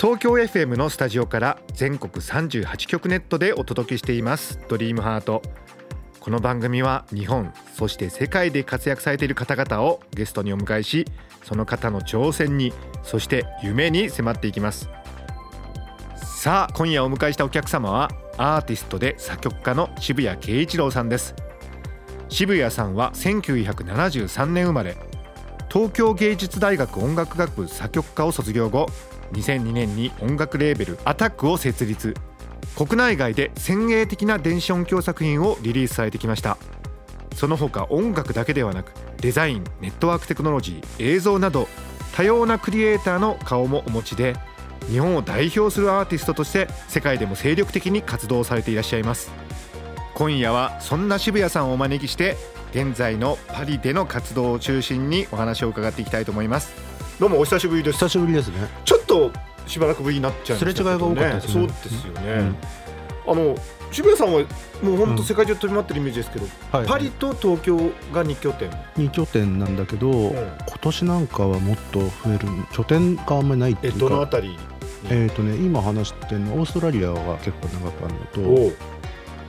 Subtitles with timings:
[0.00, 4.58] 東京 FM のスタジオから全国38局ネットでお届けしています。
[4.66, 5.42] ドリームハート。
[6.20, 11.04] この番組は日本そして世界で活躍されている方々をゲストにお迎えし
[11.44, 12.72] その方の挑戦に
[13.02, 14.88] そして夢に迫っていきます。
[16.16, 21.34] さあ今夜お迎えしたお客様はアーティストで作曲家の渋谷慶一郎さんです。
[22.30, 24.96] 渋谷さんは1973年生まれ。
[25.70, 28.86] 東京芸術大学音楽学部作曲科を卒業後
[29.32, 32.14] 2002年に音楽レーベルアタックを設立。
[32.76, 36.56] 国内外で先鋭的な電子音響作品をリリースされてきました。
[37.34, 41.68] その他音楽だけではなくデザインネットワークテクノロジー映像など
[42.14, 44.36] 多様なクリエイターの顔もお持ちで
[44.88, 49.30] 日本を代表するアーティストとして世界でも精力的に活動されていらっしゃいます。
[50.14, 52.36] 今夜はそんな渋谷さんをお招きして
[52.72, 56.72] 現在のパリでの活動を中心にお話を伺っていきたいと思います。
[57.18, 57.98] どうもお久しぶりです。
[57.98, 58.68] 久しぶりですね。
[58.84, 59.30] ちょと
[59.66, 61.52] しばらくぶりになっちゃいましたけどすれ違いが多かったですね。
[61.52, 62.54] そうですよね、
[63.26, 63.32] うん。
[63.32, 63.56] あの
[63.92, 64.40] 渋谷さんは
[64.82, 67.76] もう本当うん世界中飛び回ってるイメージですけど、はい、パリと東京
[68.12, 68.70] が2拠点。
[68.96, 70.30] 二拠点なんだけど、ん。
[70.32, 70.38] 今
[70.80, 73.98] 年なんかはもっと増える拠点があんまりないってえいうか。
[74.00, 74.58] どのあたりに？
[75.10, 78.14] えっ、とね今話してるのオーストラリアが結構長くある
[78.44, 78.76] のと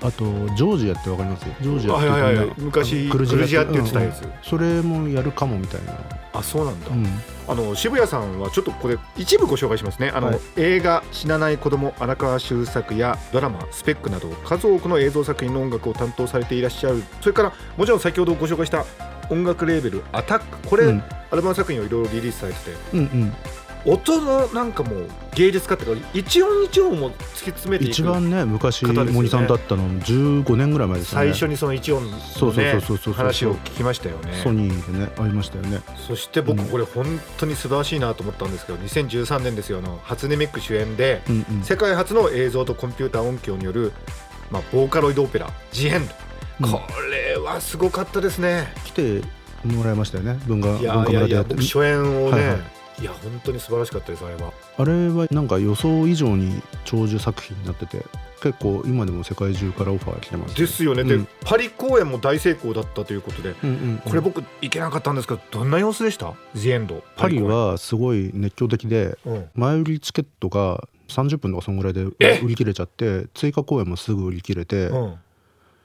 [0.08, 0.23] あと
[0.56, 1.46] ジョージアってわかります？
[1.62, 4.22] ジョージアってはいはいはい昔クルジアって言ってたやつ。
[4.22, 4.34] うんうん。
[4.42, 5.94] それもやるかもみたいな、
[6.34, 7.06] あそうなんだ、うん、
[7.52, 10.09] あの渋谷さんはちょっとこれ一部ご紹介しますね。
[10.16, 10.39] あの、はい。
[10.55, 17.03] 映画「死なない子供荒川修作やドラマ「スペック」など数多くの映像作品の音楽を担当されていらっしゃる。
[17.19, 18.85] それからもちろん先ほどご紹介した
[19.29, 20.69] 音楽レーベル「アタック。
[20.69, 21.03] これ、うん。
[21.29, 22.72] アルバム作品をいろいろリリースされてて。
[22.94, 23.34] うんうん
[23.86, 31.25] 音のなんかもう芸術家っていうか一音一音も突き詰めていく一番ね昔森さんだったのも15年ぐらい前ですよね。
[31.28, 34.40] 最初にその一音の、ね、そうそうそうそう話を聞きましたよね。
[34.44, 35.81] ソニーでねありましたよね。
[36.08, 36.66] そして僕うん。
[36.68, 39.80] これ本当に素晴らしいなと思ったんですけど2013年ですよ。
[39.80, 41.64] あの初音ミク主演でうんうん。
[41.64, 43.94] 世界初の映像とコンピューター音響による、
[44.52, 46.14] まあ、ボーカロイドオペラ「ジエンド」
[46.68, 46.72] うん。
[46.72, 48.74] これはすごかったですね。
[48.86, 49.22] 来て
[49.66, 50.40] もらいましたよね。
[50.46, 51.56] 文化文化村でやって。
[51.56, 54.53] 僕初演をね、はいはいいや本当に素晴らしかったですあれは。
[54.78, 58.06] あれはなんか予想以上に長寿作品になってて
[58.41, 61.28] 結構今でも世界中からオファー来てますですよね、でうん。
[61.44, 63.97] パリ公演も大成功だったということでうんうんうん。
[64.00, 66.34] これ僕行けなかったんですけどどんな様子でした？
[66.53, 69.50] ジエンドパリはすごい熱狂的でうん。
[69.56, 72.40] 前売りチケットが30分とかそんぐらいでえ？
[72.44, 75.16] 売り切れちゃって追加公演もすぐ売り切れて、うん。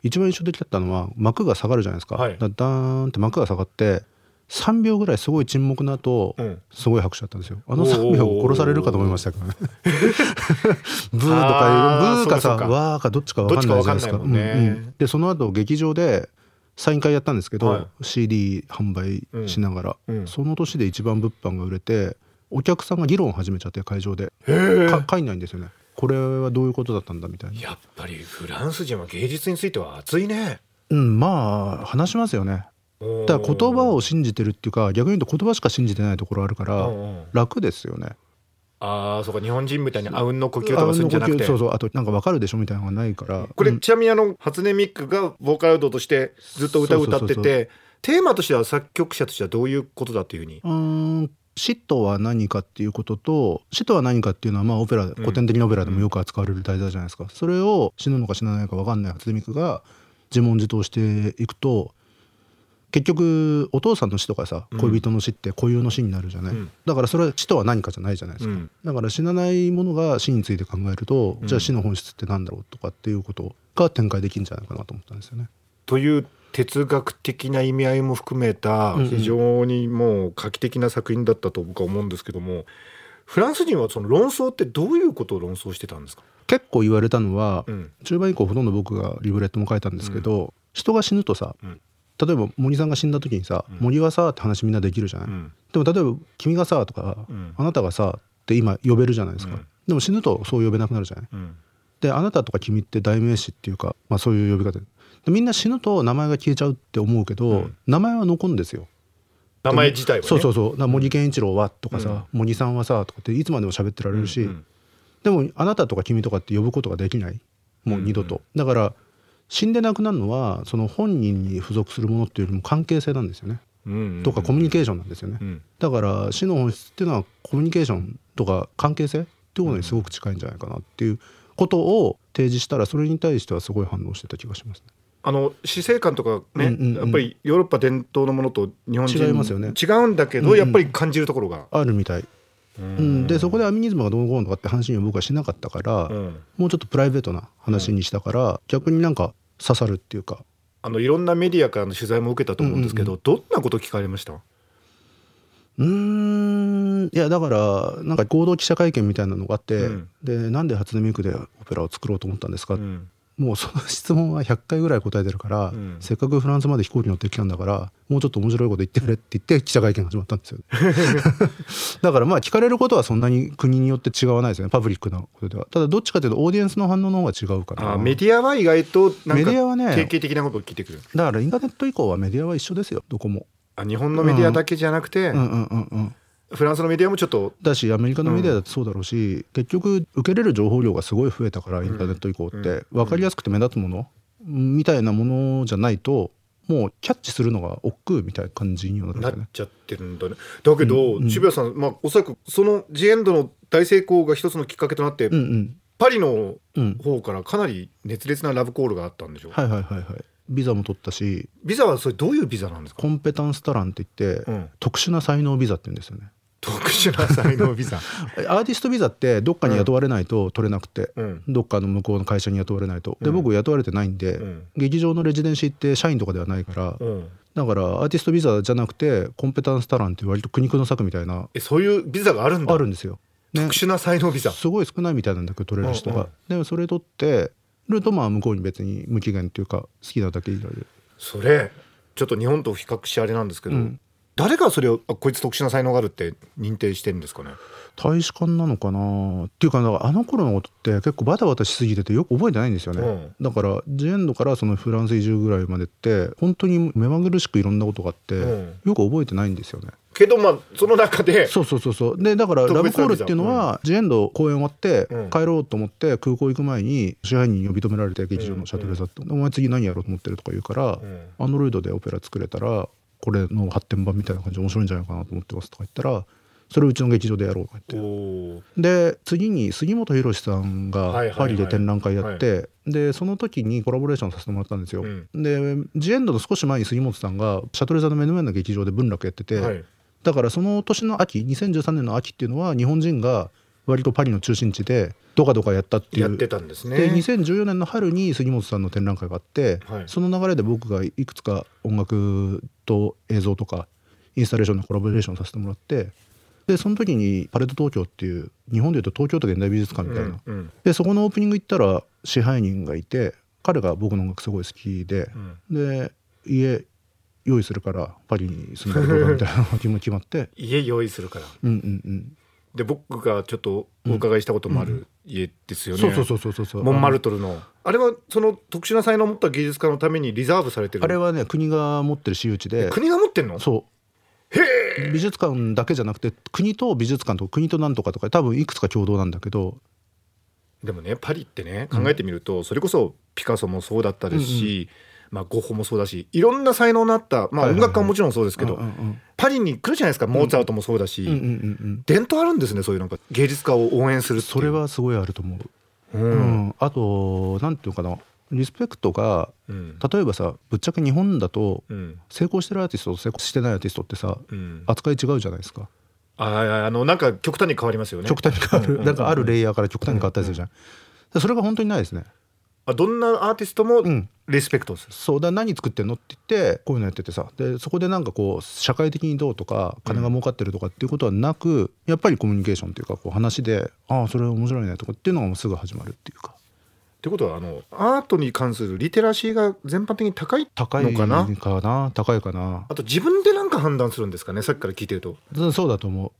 [0.03, 2.39] 一番印象的だったのは幕が下がるじゃないですか,、はい。
[2.39, 4.03] だダーンって幕が下がって
[4.49, 6.63] 3秒ぐらいすごい沈黙の後、うん。
[6.71, 7.59] すごい拍手だったんですよ。
[7.67, 7.91] あのおー。
[7.91, 9.55] 3秒殺されるかと思いましたけどね。
[11.13, 12.69] ブーとかブーかさそうかそうか。
[12.69, 14.19] ワーかどっちか分かんないじゃないですか。
[14.19, 14.25] ね。
[14.25, 14.95] うんうん。
[14.99, 16.29] でその後劇場で
[16.77, 18.05] サイン会やったんですけど、はい。
[18.05, 20.27] CD 販売しながら、うん。
[20.27, 22.17] その年で一番物販が売れて
[22.51, 24.33] お客さんが議論を始めちゃって会場で。
[25.09, 25.69] 帰んないんですよね。
[25.97, 27.61] これはどういうことだったんだみたいな。
[27.61, 30.61] やっぱりフランス人は芸術については熱いね。
[30.91, 32.65] うんまあ話しますよね
[33.27, 37.25] だから言葉を信じてるっていうか逆に言うと言葉しか信じてないところあるからうんうん。
[37.33, 38.11] 楽ですよね。
[38.79, 41.45] ああそうか日本人みたいにあうんの呼吸とかするんじゃなくて。
[41.45, 43.47] そうそうあとなんかわかるでしょみたいなのがないから。
[43.55, 43.81] これ、うん。
[43.81, 47.71] ちなみにあの初音ミクがボーカロイドとしてずっと歌を歌ってて
[48.03, 50.61] テーマとしては作曲者としてはどういうことだというふうに？
[50.63, 50.71] うー
[51.23, 59.83] ん死とは何かっていうことと死とは何かっていうのはまあオペラ古典的なオペラでもよく扱われる題材じゃないですか、それを死ぬのか死なないか分かんない初音ミクが
[60.31, 61.95] 自問自答していくと
[62.97, 64.79] 結局お父さんの死とかさうん。
[64.79, 66.71] 恋人の死って固有の死になるじゃない、うん。
[66.87, 68.71] だからそれは死とは何かじゃないじゃないですか、うん。
[68.87, 71.47] だから死なないものが死について考えると、うん。
[71.47, 75.51] じゃあ死の本質って何だろうとかっていうことが展開できるんじゃないかなと思ったんですよね。
[75.85, 82.65] という哲学的な意味合いも含めた非常にもう画期的な作品だったと僕は思うんですけども
[83.27, 87.91] フランス人はその論争ってどういうことを論争してたんですか、結構言われたのは、うん。
[88.05, 91.81] 中盤以降ほとんど僕がリブレットも書いたんですけど、人が死ぬとさ、うん
[92.25, 93.77] 例えば森さんが死んだ時にさ「うん。
[93.81, 95.53] 森はさ」って話みんなできるじゃない、うん。
[95.73, 97.55] でも例えば「君がさ」とか、うん。
[97.57, 99.67] あなたがさ」って今呼べるじゃないですか、うん。
[99.87, 101.29] でも死ぬとそう呼べなくなるじゃない？
[101.33, 101.57] うん。
[102.01, 104.79] であなたとか君って代名詞っていうか、まあ、そういう呼び方。
[104.79, 104.85] で
[105.25, 107.77] でみんな死ぬと名前が消えちゃうって思うけど、うん。
[107.87, 108.87] 名前は残るんですよ。
[109.63, 110.29] 名前自体はね。
[110.29, 110.89] そうそうそう。
[110.89, 114.65] 森健一郎はとかさ、森さんはさとかっていつまでも喋ってられるし、うん
[115.25, 117.41] でもあなたとか君とかって呼ぶことができない。
[117.85, 118.95] もう二度と、だから
[119.49, 125.63] 死んでなくなるのはその本人に付属するものっていうよりも関係性なんですよね、うんとかコミュニケーションなんですよね、うん。
[125.79, 129.23] だから死の本質っていうのはコミュニケーションとか関係性っ
[129.55, 131.19] ていうものにすごく近いんじゃないかなっていう
[131.55, 134.87] ことを提示したらそれに対してはすごい反応してた気がしますね。
[135.23, 136.95] あの死生観とかね、うんうんうん。
[136.97, 139.73] やっぱりヨーロッパ伝統のものと日本人違いますよね。
[139.81, 140.59] 違うんだけど、うんうん。
[140.59, 142.25] やっぱり感じるところが、あるみたい、
[142.79, 146.37] うん、でそこでアミニズムがどうのこうのとかって話には僕はしなかったから、うん。
[146.59, 150.45] もうちょっとプライベートな話にしたから、逆になんか刺さるっていうか。
[150.83, 154.35] あのいろんなメディアからの取材も受けたと思うんですけど、うんどんなこと聞かれました？
[154.35, 157.11] うーん。
[157.13, 160.09] いやだからなんか合同記者会見みたいなのがあって、うん。
[160.23, 163.09] でなんで初音ミクでオペラを作ろうと思ったんですか、うん
[163.39, 165.97] もうその質問は100回ぐらい答えてるから、うん。
[166.01, 170.59] せっかくフランスまで飛行機乗ってきたんだからもうちょっと面白いこと言ってくれって言って記者会見が始まったんですよ
[172.01, 175.67] だからまあ聞かれることはそんなに国によって違わないですよねパブリックなことでは。
[175.71, 181.01] ただどっちかというとオーディエンスの反応の方が違うかなあメディアは意外とメかディアはね定型的なことを聞いてくる。
[181.15, 183.47] だからインターネット以降はメディアは一緒ですよどこも。
[183.77, 186.15] あ日本のメディアだけじゃなくて、うんうんうんうん
[186.51, 192.87] フランスのメディアもちょっとだしアメリカのメディアだってそうだろうし、結局受けれる情報量がすごい増えたからインターネット以降って、うん。
[192.93, 194.09] 分かりやすくて目立つもの
[194.45, 196.31] みたいなものじゃないと
[196.69, 200.37] もうキャッチするのが億劫みたいな感じにはなっちゃってるんだね。
[200.63, 205.31] だけど、渋谷さん、まあ、おそらくその THE END の大成功が一つのきっかけとなって、
[205.99, 206.99] パリのうん。
[206.99, 209.49] 方からかなり熱烈なラブコールがあったんでしょ？
[209.49, 210.25] う、はいはいはいはい。
[210.49, 213.03] ビザも取ったしビザはそれどういうビザなんですか？
[213.03, 214.69] コンペタンスタランって言って、うん。
[214.79, 216.31] 特殊な才能ビザって言うんですよね
[216.67, 217.99] 特殊な才能ビザ、
[218.49, 221.43] アーティストビザってどっかに雇われないと取れなくて、うん。
[221.47, 223.17] どっかの向こうの会社に雇われないと。
[223.23, 223.37] でうん。
[223.37, 224.63] 僕雇われてないんで、うん。
[224.77, 227.25] 劇場のレジデンシーって社員とかではないから、うん、
[227.55, 232.75] だからアーティストビザじゃなくてコンペタンスタランって割と苦肉の策みたいなえそういうビザがあるんだ。
[232.75, 233.21] あるんですよ。
[233.53, 233.63] ね。
[233.63, 234.51] 特、殊な才能ビザ。
[234.51, 236.17] すごい少ないみたいなんだけど取れる人が。
[236.17, 236.29] うんうん。
[236.49, 237.53] でもそれ取って
[237.89, 240.87] るとまあ向こうに別に無期限っていうか好きなだけいられる。
[241.19, 241.71] それ
[242.17, 244.01] ちょっと日本と比較しあれなんですけど、うん
[244.37, 247.51] 誰がそれをあこいつ特殊な才能があるって認定してるんですかね？
[247.97, 249.45] 大使館なのかな？
[249.45, 253.35] っていうかあの頃のことって結構バタバタしすぎててよく覚えてないんですよね、うん。
[253.41, 258.81] だからジエンドからそのフランス移住ぐらいまでって本当に目まぐるしくいろんなことがあって、うん。
[258.85, 259.89] よく覚えてないんですよね。
[260.13, 262.23] けどまあその中でそうそうそうそう。
[262.23, 265.31] でだからラ特ブコールっていうのは、ジエンド公演終わってうん。
[265.31, 271.21] 帰ろうと思って空港行く前に支配人に呼び止められて劇場のシャトレザって、お前次何やろうと思ってるとか言うから、うん。
[271.39, 272.89] アンドロイドでオペラ作れたら
[273.27, 276.25] これの発展版みたいな感じで面白いんじゃないかなと思ってますとか言ったら
[276.71, 278.81] それをうちの劇場でやろうとか言って。
[278.81, 285.03] で次に杉本博さんがパリで展覧会やって、でその時にコラボレーションさせてもらったんですよ。
[285.03, 285.43] うん。
[285.43, 289.85] でジエンドの少し前に杉本さんがシャトレ座の目の前の劇場で文楽やってて、はい。
[290.23, 293.51] だからその年の秋2013年の秋っていうのは日本人が
[293.87, 296.23] 割とパリの中心地でドカドカやったっていう。
[296.23, 296.97] やってたんですね。
[296.97, 300.05] で2014年の春に杉本さんの展覧会があって、はい。
[300.07, 303.87] その流れで僕がいくつか音楽と映像とか
[304.35, 306.09] インスタレーションのコラボレーションさせてもらって
[306.67, 310.73] でその時にパレード東京っていう日本でいうと東京都現代美術館みたいな、うんうん。
[310.85, 315.29] でそこのオープニング行ったら支配人がいて彼が僕の音楽すごい好きで、
[315.69, 316.13] で
[316.47, 316.85] 家
[317.45, 320.51] 用意するからパリに住んだらどうだみたいなのが決まって。
[320.57, 321.47] 家用意するから。
[321.65, 322.37] うんうんうん
[322.77, 326.85] で僕がちょっとお伺いしたこともある家ですよね、そうそうそうそうそうそう。
[326.85, 327.61] モンマルトルの。
[327.83, 332.91] あれはその特殊な才能を持った芸術家のためにリザーブされてるあれはね国が持ってる私有地で。
[332.91, 333.59] 国が持ってんの？
[333.59, 333.87] そ
[334.53, 335.13] う。
[335.13, 339.79] 美術館だけじゃなくて国と美術館と国となんとかとか多分いくつか共同なんだけど。
[340.85, 344.89] でもねパリってね考えてみると、それこそピカソもそうだったですし、
[345.31, 348.79] まあ、ゴッホもそうだしいろんな才能のあった、まあ、音楽家ももちろんそうですけど、
[349.37, 351.25] パリに来るじゃないですかモーツァルトもそうだし、
[352.07, 355.57] 伝統あるんですねそういうなんか芸術家を応援するそれ、はすごいあると思
[356.15, 356.67] う、ううん。
[356.69, 358.19] んあとなんていうのかな。
[358.53, 359.99] リスペクトがうん。
[359.99, 362.21] 例えばさぶっちゃけ日本だとうん。
[362.31, 364.85] 成功してるアーティストと成功してないアーティストってさうん。
[364.87, 365.89] 扱い違うじゃないですか。
[366.39, 368.29] ああのなんか極端に変わりますよね。
[368.29, 370.71] 極端に変わる、なんかあるレイヤーから極端に変わったりするじゃん、
[371.33, 372.25] でそれが本当にないですね
[372.87, 374.29] あどんなアーティストもうん。
[374.49, 386.55] リスペクトする、そうだ何作ってんのって言ってこういうのやっててさでそこでなんかこう社会的にどうとか金が儲かってるとかっていうことはなく、やっぱりコミュニケーションっていうかこう話で「ああそれ面白いね」とかっていうのがもうすぐ始まるっていうか。
[386.55, 391.45] ってことはあのアートに関するリテラシーが全般的に高い高いのかな？
[391.57, 392.87] かな高いかな。
[392.89, 394.63] あと自分でなんか判断するんですかね？
[394.63, 395.37] さっきから聞いてると。
[395.57, 396.33] うんそうだと思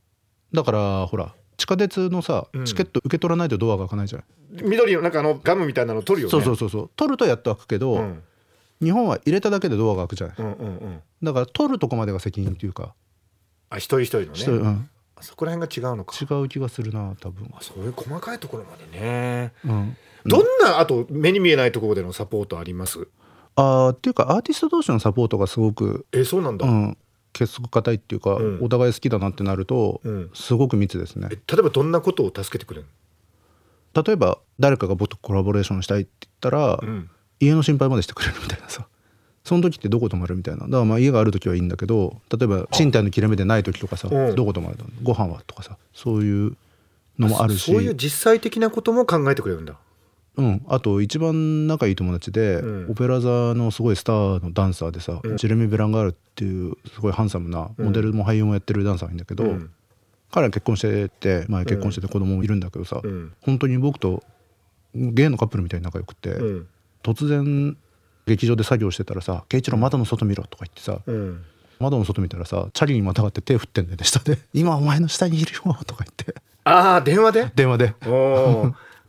[0.53, 0.55] う。
[0.55, 2.65] だからほら地下鉄のさうん。
[2.65, 4.23] チケット受け取らないとドアが開かないじゃん、
[4.63, 6.31] 緑のなんかあのガムみたいなの取るよね。
[6.31, 6.89] そうそうそうそう。
[6.95, 8.23] 取るとやっと開くけど、うん。
[8.81, 10.35] 日本は入れただけでドアが開くじゃない。
[10.37, 11.01] うんうんうん。
[11.23, 12.93] だから取るとこまでが責任っていうか、
[13.69, 14.29] あ一人一人のね。
[14.33, 14.89] 一人うん。
[15.19, 16.15] そこら辺が違うのか。
[16.15, 17.51] 違う気がするな多分。
[17.53, 19.53] あそういう細かいところまでね。
[19.65, 19.97] うん。
[20.25, 23.07] どんなあと目に見えないところでのサポートあります？
[23.55, 26.97] あーっていうかアーティスト同士のサポートがすごく、えそうなんだ、うん、
[27.37, 28.59] 結束固いっていうか、うん。
[28.61, 30.29] お互い好きだなってなると、うん。
[30.33, 31.29] すごく密ですね。
[31.31, 32.87] え例えばどんなことを助けてくれる
[33.93, 38.87] 例えば誰かが僕とコラボレーションしたいって言ったら、の、うん、家の心配までしてくれるみたいなさ。
[39.43, 40.65] その時ってどこ泊まるみたいな。
[40.65, 44.35] だからまあ家がある時はいいんだけど例えば賃貸の切れ目でない時とかさうん。
[44.35, 46.57] どこ泊まるのご飯はとかさそういう
[47.17, 47.71] のもあるし。
[47.71, 49.75] そういう実際的なことも考えてくれるんだ
[50.37, 52.91] うん、あと一番仲いい友達で、うん。
[52.91, 55.37] オペラ座のすごいスターのダンサーでさ、うん。
[55.37, 57.85] ジェレミー・ベランガールっていうすごいハンサムなうん。
[57.87, 59.69] モデルも俳優もやってるダンサーがいいんだけど、うん。
[60.31, 63.33] 彼は結婚してて前結婚してて子供もいるんだけどさ、うん。
[63.41, 64.23] 本当に僕と
[64.93, 66.67] ゲイのカップルみたいに仲良くて、うん。
[67.01, 67.75] 突然
[68.25, 71.41] 劇場で作業してたらさ「圭一郎窓の外見ろ」とか言ってさ、うん。
[71.79, 76.35] 窓の外見たらさチャリにまたがって手振ってんだよね下で「今お前の下にいるよ」とか言って。
[76.63, 77.51] ああ電話で？
[77.55, 77.95] 電話で。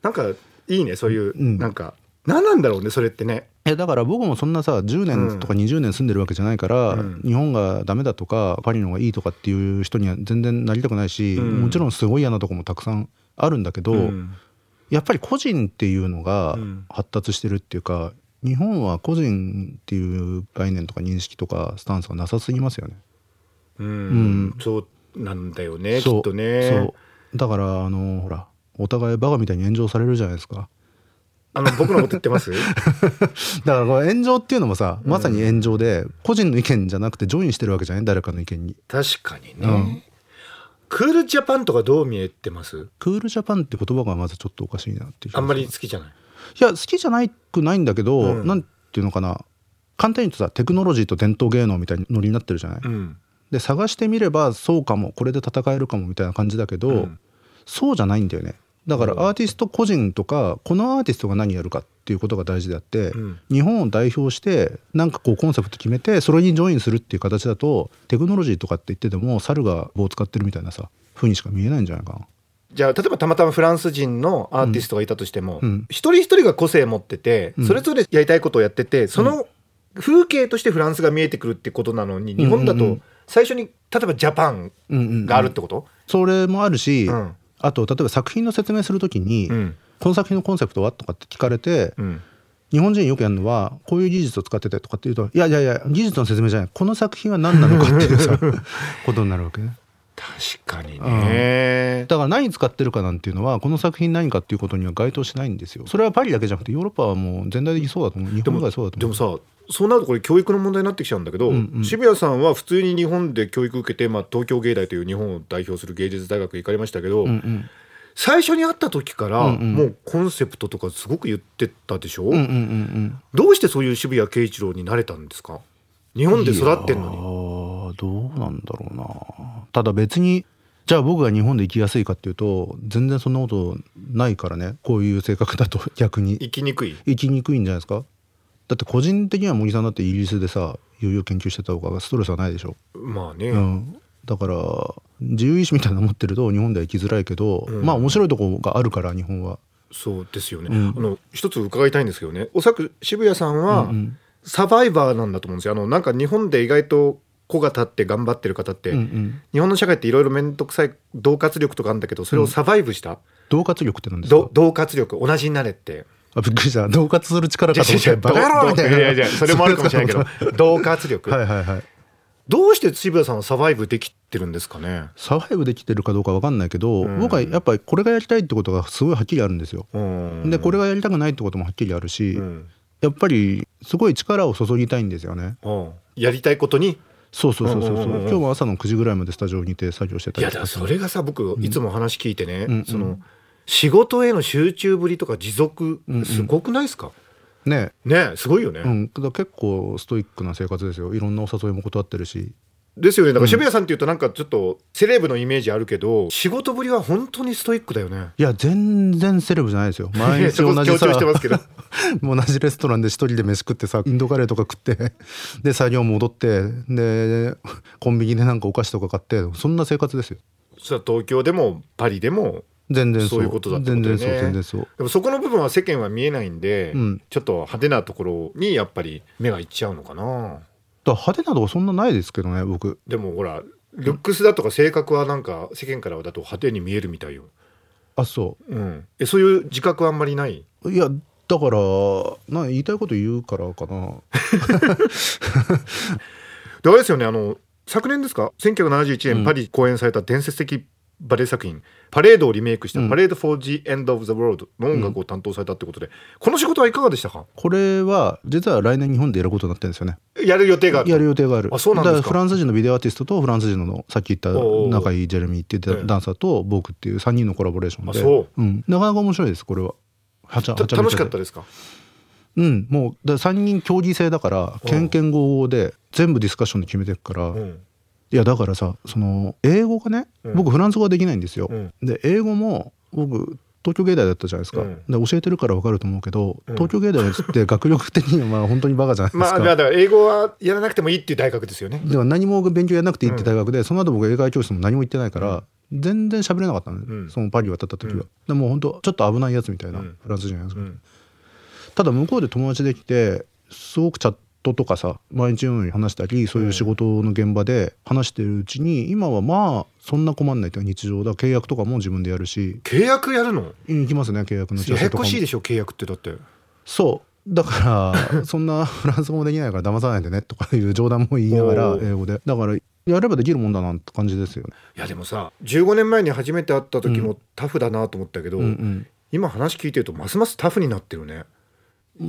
[0.02, 0.30] なんか
[0.68, 1.58] いいねそういう、うん。
[1.58, 1.94] なんか。
[2.26, 3.48] 何なんだろうねそれってね。
[3.64, 7.22] えだから僕もそんなさ10年とか20年住んでるわけじゃないから、うん。
[7.22, 11.62] 日本がダメだとかパリの方がいいとかっていう人には全然なりたくないし、うん。
[11.62, 14.34] もちろんすごい嫌なとこもたくさんあるんだけど、うん。
[14.90, 16.84] やっぱり個人っていうのがうん。
[16.90, 18.12] 発達してるっていうか
[18.44, 22.96] 日本は個人っていう概念とか認識とかスタンスがなさすぎますよね。
[23.78, 23.86] うん。
[23.86, 24.54] うん。
[24.60, 26.68] そうなんだよねきっとね。
[26.70, 26.94] そ
[27.32, 27.36] う。
[27.36, 28.46] だからあのほら
[28.78, 30.68] お互いバカみたいに炎上されるじゃないですか。
[31.54, 32.52] あの僕のこと言ってます？
[32.52, 38.04] だからこれ炎上っていうのもさまさに炎上で個人の意見じゃなくてジョインしてるわけじゃない？
[38.04, 38.76] 誰かの意見に。
[38.86, 40.02] 確かにね、うん。
[40.88, 42.88] クールジャパンとかどう見えてます？
[42.98, 46.08] クールジャパンって言葉がまずちょっとおかしいなっていうあんまり好きじゃない？
[46.08, 46.12] い
[46.62, 48.46] や好きじゃないくないんだけど、うん。
[48.46, 49.44] なんていうのかな。
[49.96, 53.16] 簡単に言うとさテクノロジーと伝統芸能みたいなノリになってるじゃない、うん。
[53.50, 57.18] で探してみればそうかもこれで戦えるかもみたいな感じだけど、うん。
[57.66, 58.54] そうじゃないんだよね
[58.88, 59.20] だからうん。
[59.20, 63.38] アーティスト個人とかこのアーティストが何やるかっていうことが大事であって、うん。
[63.50, 72.20] 日本を代表してなんかこうコンセプト決めてそれにジョインするっていう形だとテクノロジーとかって言ってても猿が棒を使ってるみたいなさ風にしか見えないんじゃないかな。
[72.72, 75.86] じゃあ例えばたまたまフランス人のアーティストがいたとしても、うん。
[75.90, 77.66] 一人一人が個性持ってて、うん。
[77.66, 79.46] それぞれやりたいことをやっててその
[79.94, 82.84] 風景としてフランスが見えてくるってことなのに日本だとうん。
[82.84, 89.76] うんうん最初に例えばジャパンうんうんうんがあるってこと、それもあるし、うんあと例えば作品の説明するときに、うん。
[90.00, 92.22] この作品のコンセプトはとかって聞かれて、うん。
[92.70, 96.70] 日本人よくやるのはこういう技術を使っててとかって言うといやいやいや技術の説明じゃない。
[96.72, 98.38] この作品は何なのかっていうさ
[99.06, 99.74] ことになるわけね。
[100.18, 105.84] 確かにね、だから何使ってるかなんていうのはこの作品何かっていうことには該当しないんですよ。
[105.86, 108.32] それはパリだけじゃなくてヨーロッパはもう全体的にそうだと思う。
[108.32, 109.16] 日本以外そうだと思う。
[109.16, 111.84] でもさそうなるとこれ教育の問題になってきちゃうんだけど、うんうん。
[111.84, 117.70] 渋谷さんは普通に日本で教育受けて、まあ、東京芸大という日本を代表する芸術大学行かれましたけど、うんうん。
[118.14, 119.74] 最初に会った時から、うんうん。
[119.74, 123.20] もうコンセプトとかすごく言ってたでしょ、うんうんうんうん。
[123.34, 125.60] どうしてそういう渋谷慶一郎になれたんですか？
[126.16, 127.96] 日本で育ってんのに。
[127.96, 129.04] どうなんだろうな。
[129.72, 130.44] ただ別に
[130.86, 133.76] じゃあ僕が日本で生きやすいかっていうと全然そんなこと
[134.12, 134.76] ないからね。
[134.82, 136.38] こういう性格だと逆に。
[136.38, 136.96] 生きにくい。
[137.04, 138.04] 生きにくいんじゃないですか？
[138.68, 144.54] だって個人的には茂木さんだってイギリスでさいよいよ研究してた方がストレスはないでしょ、まあね、うん、だから
[145.20, 147.82] 自由意志みたいなの持ってると日本では生きづらいけど、うん。
[147.84, 149.58] まあ面白いとこがあるから日本は。
[149.90, 150.94] そうですよね、うん。
[150.96, 152.48] あの一つ伺いたいんですけどね。
[152.54, 154.18] おそらく渋谷さんはうんうん。
[154.44, 155.72] サバイバーなんだと思うんですよ。
[155.72, 159.42] あのなんか日本で意外と子が立って頑張ってる方って、うんうん。
[159.52, 166.88] 日本の社会っていろいろ面倒くさい恫喝力とかあるんだけどそれをサバイブした、恫喝力って何ですかど恫喝力同じになれってあびっくりした。
[166.88, 168.96] 恫喝する力かと思ってバカ野郎みたいな。
[168.98, 170.24] いやいやいやそれもあるかもしれないけど。
[170.56, 171.82] 恫喝力、はいはいはい。
[172.48, 175.06] どうして渋谷さんはサバイブできてるんですかね？
[175.16, 177.20] サバイブできてるかどうかわかんないけど、うん。
[177.20, 179.86] 僕はやっぱりこれがやりたいってことがすごいはっきりあるんですよ。
[179.92, 180.50] うん。
[180.50, 182.66] でこれがやりたくないってこともはっきりあるし、うん。
[183.00, 185.56] やっぱりすごい力を注ぎたいんですよね。
[185.62, 185.88] うん。
[186.16, 186.98] やりたいことに？
[187.30, 187.94] そうそうそうそう,、う。
[187.94, 190.72] んうんうんうん今日も朝の9時ぐらいまでスタジオにいて作業してたいやだりとか。
[190.74, 192.84] からそれがさ僕いつも話聞いてね、うん。
[192.86, 193.18] その
[193.68, 196.24] 仕事への集中ぶりとか持続うんうん。
[196.24, 197.12] すごくないですか、
[197.66, 197.92] ね。
[198.06, 201.14] ねすごいよね、うん、だ結構ストイックな生活ですよ。
[201.14, 202.52] いろんなお誘いも断ってるし。
[202.96, 203.34] ですよね。
[203.34, 208.28] だから渋谷さんっていうとなんかちょっとセレブのイメージあるけど仕事ぶりは本当にストイックだよね。
[208.38, 210.10] いや全然セレブじゃないですよ。
[210.16, 210.98] 毎日同じさ。
[210.98, 211.58] 強調してますけど。
[212.24, 215.12] 同じレストランで一人で飯食ってさインドカレーとか食って
[215.62, 217.54] で作業戻ってで
[218.00, 220.38] コンビニでなんかお菓子とか買ってそんな生活ですよ。
[220.78, 223.42] そ東京でもパリでも全然そう。
[223.42, 224.18] いうことだってことだよね。
[224.18, 224.88] 全然そう全然そう。
[224.96, 227.22] でもそこの部分は世間は見えないんで、うん。
[227.30, 230.60] ちょっと派手なところにやっぱり目がいっちゃうのかな。
[231.04, 232.98] だ派手なとこそんなないですけどね僕。
[233.06, 233.62] でもほら
[233.94, 237.44] ルックスだとか性格はなんか世間からだと派手に見えるみたいよ、
[238.16, 238.74] あそう。
[238.74, 240.64] ん、えそういう自覚はあんまりない？
[240.82, 241.78] ういやだから
[242.48, 244.16] な言いたいこと言うからかな。
[246.82, 250.84] であれですよねあの昨年ですか？1971うん年パリ公演された伝説的
[251.20, 253.08] バレエ作品「パレード」をリメイクした「うん。
[253.08, 257.44] パレード・フォー・ジ・エンド・オブ・ザ・ワールド」の音楽を担当されたってことで、この仕事はいかがでしたか？
[257.56, 260.18] これは実は来年日本でやることになってるんですよね。
[260.44, 261.10] やる予定がある。
[261.10, 261.70] やる予定がある。
[261.72, 262.28] あそうなんですか。
[262.28, 264.52] フランス人のビデオアーティストとフランス人のさっき言った
[264.96, 266.00] 仲いいジェレミーって言ええ。
[266.00, 268.10] ってダンサーと僕っていう3人のコラボレーションで。
[268.12, 268.62] あそう。
[268.62, 269.94] うん、なかなか面白いですこれは。
[270.44, 271.64] はちゃはちゃ楽しかったですか？
[272.56, 272.86] うん。
[272.88, 277.78] もうだ3人競技制だからけんけん合合で全部ディスカッションで決めていくから、うん
[278.30, 280.54] いやだからさその英語がね、うん。
[280.54, 281.92] 僕フランス語ができないんですよ、うん。
[282.02, 284.96] で英語も僕東京芸大だったじゃないですか、うん。
[285.08, 286.74] で教えてるから分かると思うけど、うん。
[286.74, 292.02] 東京芸大って学力的にはまあ本当にバカじゃないですか、まあだから英語はやらなくてもいいっていう大学ですよね。
[292.04, 297.30] だから何も勉強やらなくていいって大学で、その後僕英会話教室も何も行ってないから、全然喋れなかったのね、うん。
[297.30, 298.28] そのパリ渡った時は、うん。
[298.46, 300.16] でも本当ちょっと危ないやつみたいな、うん。
[300.22, 301.00] フランス人のやつ、うん
[301.94, 311.32] ただ向こうで友達できてすごくチャットとかさ毎日のように話したりそういう仕事の現場で話してるうちに今はまあそんな困んないというか日常だ。
[311.32, 312.80] 契約とかも自分でやるし。
[312.82, 313.74] 契約やるの？
[313.86, 316.34] 行きますね契約のややこしいででしょ契約ってだって。
[316.84, 317.54] そう。
[317.54, 322.40] だから そんなフランス語もできないから騙さないでねとかいう冗談も言いながら英語で。
[322.44, 322.74] だから
[323.06, 324.74] やればできるもんだなって感じですよね。
[324.96, 329.06] いやでもさ15年前に初めて会った時もタフだなと思ったけど、うんうん。
[329.32, 331.34] 今話聞いてるとますますタフになってるね。
[331.36, 331.44] り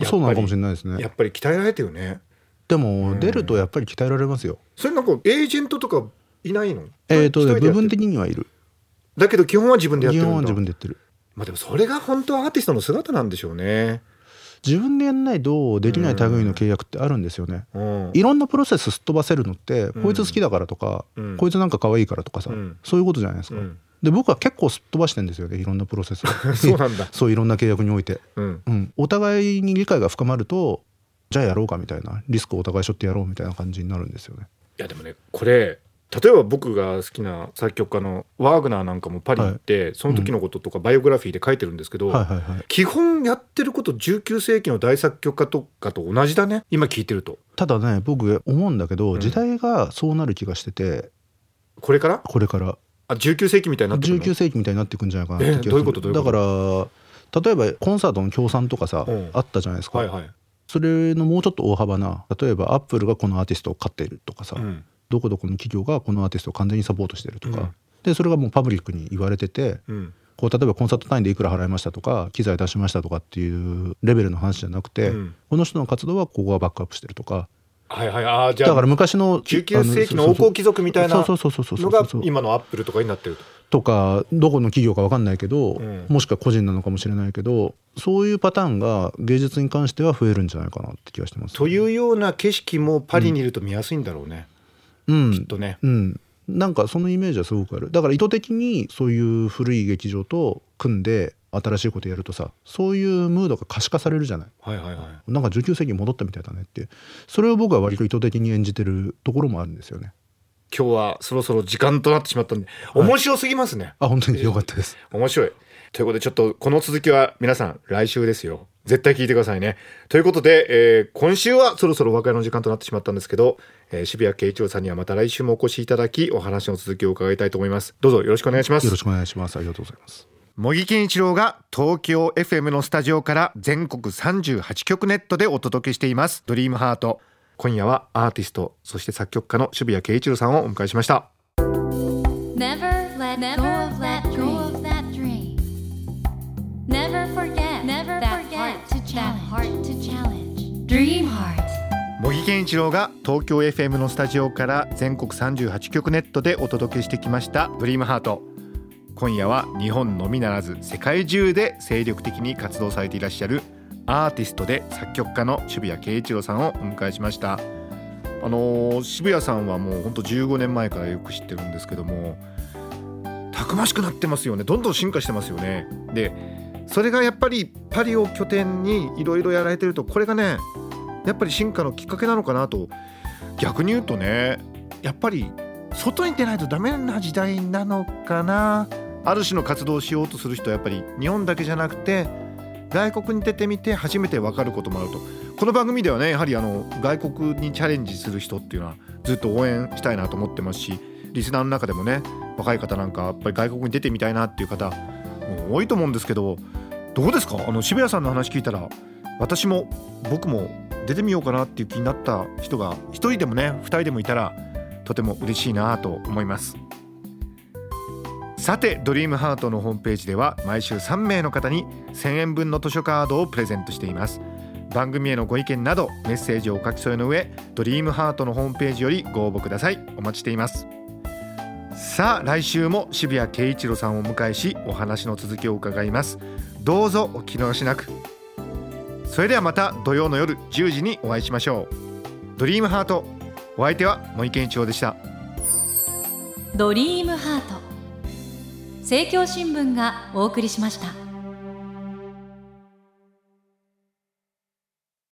[0.05, 1.01] そうなのかもしれないですね。
[1.01, 2.19] やっぱり鍛えられてるね。
[2.67, 2.81] でうん。
[2.81, 4.59] も出るとやっぱり鍛えられますよ。
[4.75, 6.03] それなんかエージェントとか
[6.43, 6.83] いないの？
[7.07, 8.47] えっ、と部分的にはいる。
[9.17, 10.97] だけど基本は自分でやってる基本は自分でやってる。
[11.35, 14.01] まあでもそれが本当はアーティストの姿なんでしょうね。
[14.65, 17.65] 自分でやんないとできない類の契約ってあるんですよね。
[17.73, 18.11] うん。
[18.13, 20.03] いろんなプロセスすっ飛ばせるのって、うん。
[20.03, 21.37] こいつ好きだからとか、うん。
[21.37, 22.77] こいつなんか可愛いからとかさ、うん。
[22.83, 26.27] そういうことじゃないですか、うんで僕は結構すっ飛ばしてんですよねいろんなプロセスを。
[26.55, 27.07] そうなんだ。
[27.13, 28.61] そういろんな契約において、うん。
[28.65, 30.83] うん、お互いに理解が深まると
[31.29, 32.23] じゃあやろうかみたいな。
[32.27, 34.47] リスクをお互い背負ってやろうみたいな感じになるんですよね。
[34.77, 35.79] いやでもねこれ
[36.11, 42.65] 例えば僕が好きな作曲家のワーグナーなんかもパリ行って、その時のこととかバイオグラフィーで書いてるんですけど、はいはいはい。
[42.67, 46.63] 基本やってること19世紀の大作曲家とかと同じだね。
[46.71, 47.37] 今聞いてると。
[47.55, 49.19] ただね僕思うんだけど、うん。
[49.19, 51.11] 時代がそうなる気がしてて。
[51.79, 52.17] これから？
[52.17, 52.75] これから
[53.09, 55.69] あ19世紀みたいになってくるの？19世紀みたいになっていくんじゃないかなって気がする。
[55.69, 56.01] えどういうこと？
[56.01, 56.31] どういうこと？
[56.31, 59.29] だから例えばコンサートの協賛とかさ、うん。
[59.33, 60.29] あったじゃないですか、はいはい、
[60.67, 64.83] それのもうちょっと大幅な例えばアップルがこのアーティストを買っているとかさ、うん。
[65.09, 67.75] どこどこの企業がこのアーティストを完全にサポートしてるとか、うん。
[68.03, 70.13] でそれがもうパブリックに言われててうん。
[70.37, 75.35] こう例えばコンサート単位でいくら払いましたとか機材出しましたとかっていうレベルの話じゃなくて、うん。
[75.49, 77.49] この人の活動はここがバックアップしてるとか
[77.89, 78.25] はいはい。
[78.25, 83.43] あーじゃあだから昔の19世紀の王侯貴族みたいなそうそうそうそうそうのが今のアップルとかになってると。
[83.69, 86.05] とかどこの企業か分かんないけど、うん。
[86.09, 94.47] もしくは個人なのかもしれないけどそういうパターンが芸術に関しては増えるんじゃないかなって気がしてます、というような景色もパリにいると見やすいんだろうね、
[95.07, 95.77] うん、きっとね。
[95.83, 97.91] うん、なんかそのイメージはすごくある。
[97.91, 104.47] だから意図的にそういう古い劇場と組んで新しいことやるとさそういうムードが可視化されるじゃない。
[104.61, 105.31] はいはいはい。
[105.31, 106.89] なんか19世紀に戻ったみたいだねって。
[107.27, 110.13] それを僕は割と意図的に演じてるところもあるんですよね。
[110.75, 114.97] 今日はそろそろ時間となってしまったんで面白すぎますね、あ本当に良かったです。
[115.11, 115.51] 面白い。
[115.91, 118.67] ということでちょっとこの続きは皆さん来週ですよ。
[118.85, 119.77] 絶対聞いてくださいね。
[120.07, 123.57] ということで、えー今週はそろそろお別れの時間となってしまったんですけど、
[123.91, 127.95] えー渋谷慶一郎さんにはまた来週もお越しいただきお話の続きを伺いたいと思います。
[127.99, 128.85] どうぞよろしくお願いします。
[128.85, 129.57] よろしくお願いします。
[129.57, 137.21] ありがとうございます茂木健一郎が東京 FM のスタジオから全国38局ネットでお届けしていますドリームハート
[137.55, 145.55] 今夜はアーティストそして作曲家の渋谷慶一郎さんをお迎えしました Never let go of that go of that dream.
[146.89, 149.39] Never forget never that heart to challenge.
[149.49, 150.87] heart to challenge.
[150.87, 151.63] Dream heart.
[152.21, 158.58] 茂木健一郎が東京 FM のスタジオから全国38局ネットでお届けしてきましたドリームハート
[159.19, 163.61] 今夜は日本のみならず世界中で精力的に活動されていらっしゃる
[164.05, 167.59] アーティストで作曲家の渋谷慶一郎さんをお迎えしました。
[168.41, 172.37] あのー渋谷さんはもうほんと15年前からよく知ってるんですけども
[173.51, 174.63] たくましくなってますよね。
[174.63, 175.85] どんどん進化してますよね。
[176.13, 176.31] で
[176.87, 180.55] それがやっぱりパリを拠点にいろいろやられてるとこれがね
[181.25, 182.87] やっぱり進化のきっかけなのかなと。
[183.57, 184.59] 逆に言うとね
[185.01, 185.51] やっぱり
[185.93, 188.87] 外に出ないとダメな時代なのかな。
[189.25, 192.27] ある種の活動をしようとする人はやっぱり日本だけじゃなくて
[192.89, 195.19] 外国に出てみて初めて分かることもあると。
[195.57, 200.97] この番組ではねやはりあの外国にチャレンジする人っていうのはずっと応援したいなと思ってますし
[201.33, 202.23] リスナーの中でもね
[202.57, 204.91] 若い方なんかやっぱり外国に出てみたいなっていう方
[205.69, 206.57] 多いと思うんですけど
[207.13, 207.57] どうですか？
[207.67, 208.87] あの渋谷さんの話聞いたら
[209.39, 209.89] 私も
[210.31, 210.69] 僕も
[211.05, 214.53] 出てみようかなっていう気になった人が1人でもね2人でもいたら
[215.03, 216.77] とても嬉しいなと思います。
[218.59, 224.41] さてドリームハートのホームページでは毎週3名の方に1000円分の図書カードをプレゼントしています。
[224.93, 229.99] 番組へのご意見などメッセージをお書き添えの上ドリームハートのホームページよりご応募ください。
[230.17, 230.85] お待ちしています。
[231.95, 236.37] さあ来週も渋谷慶一郎さんをお迎えしお話の続きを伺います。
[236.83, 238.07] どうぞお聞き逃しなく。
[239.25, 242.59] それではまた土曜の夜10時にお会いしましょう。
[242.59, 243.25] ドリームハート。
[243.77, 245.15] お相手は森健一郎でした。
[246.75, 247.88] ドリームハート。
[249.09, 251.28] 政教新聞がお送りしました。